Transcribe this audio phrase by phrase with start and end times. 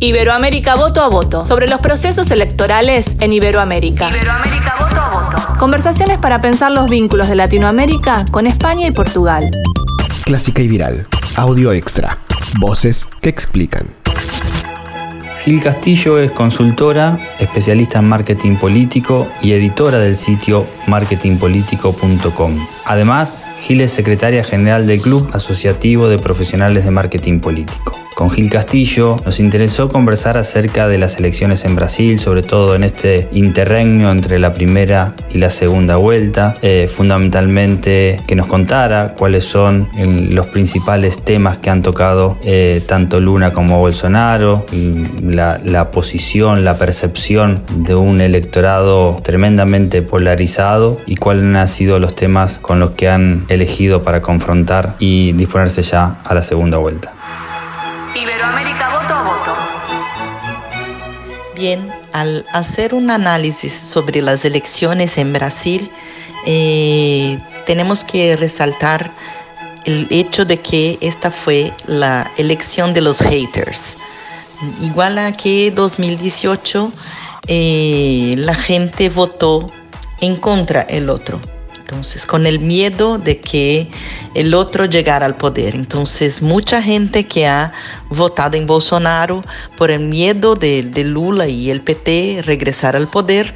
[0.00, 4.10] Iberoamérica voto a voto, sobre los procesos electorales en Iberoamérica.
[4.10, 5.58] Iberoamérica voto a voto.
[5.58, 9.50] Conversaciones para pensar los vínculos de Latinoamérica con España y Portugal.
[10.24, 11.08] Clásica y viral.
[11.36, 12.18] Audio extra.
[12.60, 13.88] Voces que explican.
[15.44, 22.66] Gil Castillo es consultora, especialista en marketing político y editora del sitio marketingpolitico.com.
[22.84, 28.07] Además, Gil es secretaria general del Club Asociativo de Profesionales de Marketing Político.
[28.18, 32.82] Con Gil Castillo nos interesó conversar acerca de las elecciones en Brasil, sobre todo en
[32.82, 36.56] este interregno entre la primera y la segunda vuelta.
[36.60, 39.88] Eh, fundamentalmente que nos contara cuáles son
[40.30, 44.66] los principales temas que han tocado eh, tanto Luna como Bolsonaro,
[45.22, 52.16] la, la posición, la percepción de un electorado tremendamente polarizado y cuáles han sido los
[52.16, 57.17] temas con los que han elegido para confrontar y disponerse ya a la segunda vuelta.
[58.20, 59.56] Iberoamérica voto a voto.
[61.54, 65.90] Bien, al hacer un análisis sobre las elecciones en Brasil,
[66.44, 69.12] eh, tenemos que resaltar
[69.84, 73.96] el hecho de que esta fue la elección de los haters.
[74.82, 76.92] Igual a que 2018,
[77.46, 79.70] eh, la gente votó
[80.20, 81.40] en contra el otro.
[81.90, 83.88] Entonces, con el miedo de que
[84.34, 85.74] el otro llegara al poder.
[85.74, 87.72] Entonces, mucha gente que ha
[88.10, 89.40] votado en Bolsonaro
[89.78, 93.54] por el miedo de, de Lula y el PT regresar al poder.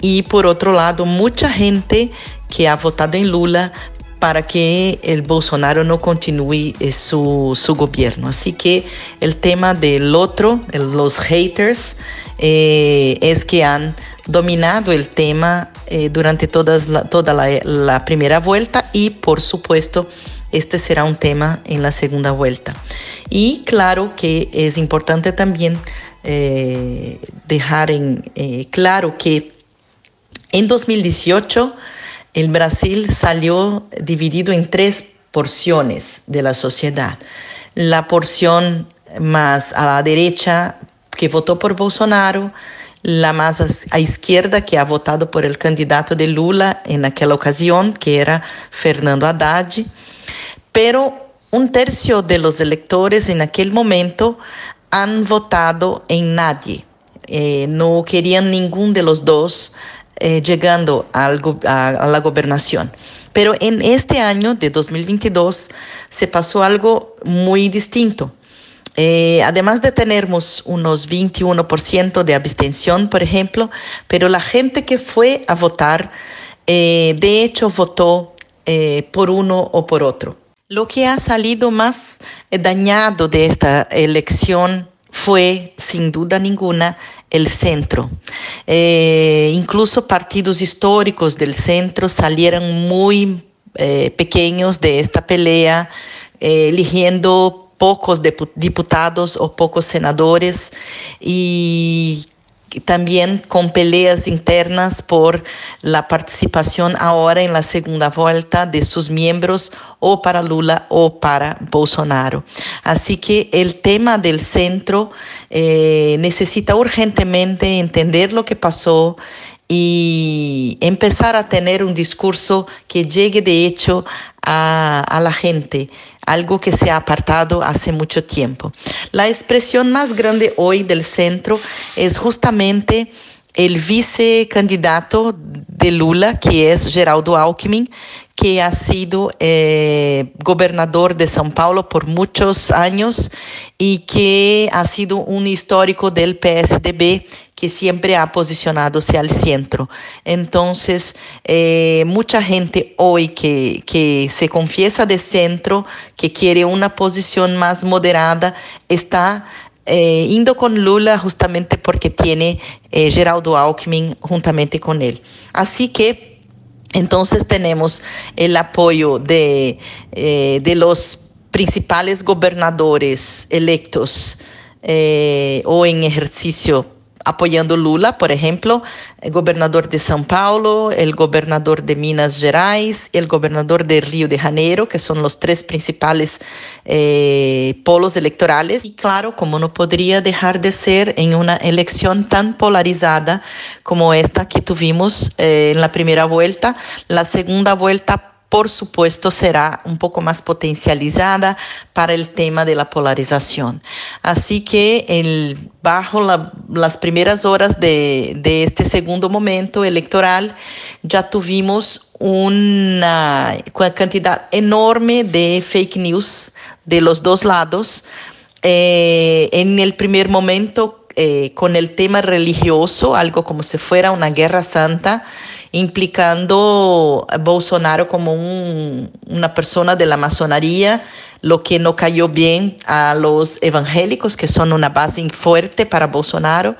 [0.00, 2.10] Y por otro lado, mucha gente
[2.48, 3.72] que ha votado en Lula
[4.18, 8.26] para que el Bolsonaro no continúe eh, su, su gobierno.
[8.26, 8.84] Así que
[9.20, 11.96] el tema del otro, los haters,
[12.38, 13.94] eh, es que han
[14.26, 16.48] dominado el tema eh, durante
[16.88, 20.08] la, toda la, la, primera vuelta y por supuesto
[20.52, 22.74] este será un tema en la segunda vuelta.
[23.28, 25.78] Y claro que es importante también
[26.22, 29.52] eh, dejar en eh, claro que
[30.52, 31.74] en 2018
[32.34, 37.18] el Brasil salió dividido en tres porciones de la sociedad.
[37.74, 38.86] La porción
[39.18, 40.78] más a la derecha
[41.16, 42.52] que votó por Bolsonaro,
[43.02, 47.92] la más a izquierda que ha votado por el candidato de Lula en aquella ocasión,
[47.94, 49.72] que era Fernando Haddad,
[50.72, 54.38] pero un tercio de los electores en aquel momento
[54.90, 56.84] han votado en nadie.
[57.26, 59.72] Eh, no querían ningún de los dos
[60.16, 62.90] eh, llegando a, a la gobernación.
[63.32, 65.70] Pero en este año de 2022
[66.08, 68.32] se pasó algo muy distinto.
[68.96, 73.70] Eh, además de tenermos unos 21% de abstención, por ejemplo,
[74.08, 76.10] pero la gente que fue a votar,
[76.66, 78.34] eh, de hecho, votó
[78.66, 80.36] eh, por uno o por otro.
[80.68, 82.18] Lo que ha salido más
[82.50, 86.96] dañado de esta elección fue, sin duda ninguna,
[87.30, 88.10] el centro.
[88.66, 95.88] Incluso partidos históricos del centro salieron muy pequeños de esta pelea,
[96.38, 98.20] eligiendo pocos
[98.56, 100.70] diputados o pocos senadores
[101.18, 102.26] y
[102.84, 105.42] también con peleas internas por
[105.80, 111.56] la participación ahora en la segunda vuelta de sus miembros o para Lula o para
[111.70, 112.44] Bolsonaro.
[112.82, 115.10] Así que el tema del centro
[115.48, 119.16] eh, necesita urgentemente entender lo que pasó
[119.72, 124.04] y empezar a tener un discurso que llegue de hecho
[124.42, 125.88] a, a, la gente,
[126.30, 128.72] algo que se ha apartado hace mucho tiempo.
[129.10, 131.58] La expresión más grande hoy del centro
[131.96, 133.10] es justamente
[133.54, 137.90] el vicecandidato de Lula, que es Geraldo Alckmin,
[138.34, 143.30] que ha sido eh, gobernador de São Paulo por muchos años
[143.76, 147.24] y que ha sido un histórico del PSDB
[147.54, 149.90] que siempre ha posicionado hacia el centro.
[150.24, 155.84] Entonces, eh, mucha gente hoy que, que se confiesa de centro,
[156.16, 158.54] que quiere una posición más moderada,
[158.88, 159.44] está
[159.86, 162.60] eh, indo con Lula justamente porque tiene
[162.92, 165.20] eh, Geraldo Alckmin juntamente con él.
[165.52, 166.29] Así que
[166.92, 168.02] entonces tenemos
[168.36, 169.78] el apoyo de,
[170.12, 171.20] eh, de los
[171.50, 174.38] principales gobernadores electos
[174.82, 176.86] eh, o en ejercicio
[177.24, 178.82] apoyando Lula, por ejemplo,
[179.20, 184.38] el gobernador de São Paulo, el gobernador de Minas Gerais, el gobernador de Río de
[184.38, 186.40] Janeiro, que son los tres principales
[186.84, 188.84] eh, polos electorales.
[188.84, 193.42] Y claro, como no podría dejar de ser en una elección tan polarizada
[193.82, 196.76] como esta que tuvimos eh, en la primera vuelta,
[197.08, 201.56] la segunda vuelta por supuesto, será un poco más potencializada
[201.92, 203.80] para el tema de la polarización.
[204.22, 210.56] Así que bajo la, las primeras horas de, de este segundo momento electoral
[211.02, 213.56] ya tuvimos una
[213.94, 216.52] cantidad enorme de fake news
[216.84, 218.04] de los dos lados.
[218.62, 224.30] Eh, en el primer momento, eh, con el tema religioso, algo como si fuera una
[224.30, 225.24] guerra santa,
[225.72, 231.02] implicando a Bolsonaro como un, una persona de la masonería,
[231.42, 236.76] lo que no cayó bien a los evangélicos, que son una base fuerte para Bolsonaro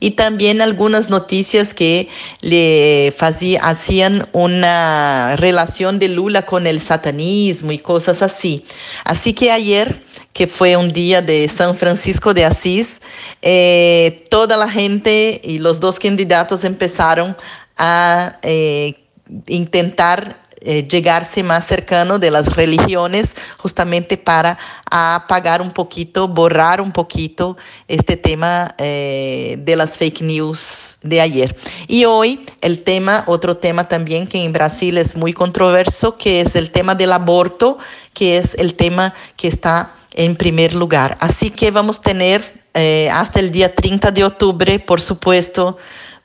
[0.00, 2.08] y también algunas noticias que
[2.40, 3.14] le
[3.60, 8.64] hacían una relación de Lula con el satanismo y cosas así.
[9.04, 13.02] Así que ayer, que fue un día de San Francisco de Asís,
[13.42, 17.36] eh, toda la gente y los dos candidatos empezaron
[17.82, 19.08] a eh,
[19.46, 24.58] intentar eh, llegarse más cercano de las religiones justamente para
[24.90, 27.56] apagar un poquito, borrar un poquito
[27.88, 31.56] este tema eh, de las fake news de ayer.
[31.88, 36.54] Y hoy el tema, otro tema también que en Brasil es muy controverso, que es
[36.54, 37.78] el tema del aborto,
[38.12, 41.16] que es el tema que está en primer lugar.
[41.20, 45.78] Así que vamos a tener eh, hasta el día 30 de octubre, por supuesto,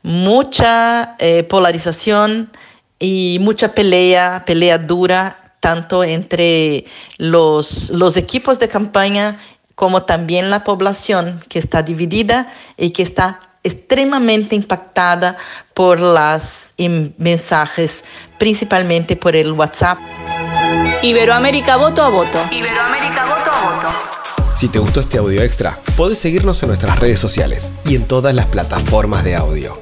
[0.03, 1.17] mucha
[1.49, 2.51] polarización
[2.99, 6.85] y mucha pelea, pelea dura, tanto entre
[7.17, 9.39] los, los equipos de campaña
[9.73, 12.47] como también la población que está dividida
[12.77, 15.37] y que está extremadamente impactada
[15.73, 16.73] por los
[17.17, 18.05] mensajes,
[18.37, 19.97] principalmente por el WhatsApp.
[21.01, 22.39] Iberoamérica voto a voto.
[22.51, 22.94] Iberoamérica voto a voto.
[24.55, 28.33] Si te gustó este audio extra, puedes seguirnos en nuestras redes sociales y en todas
[28.33, 29.81] las plataformas de audio.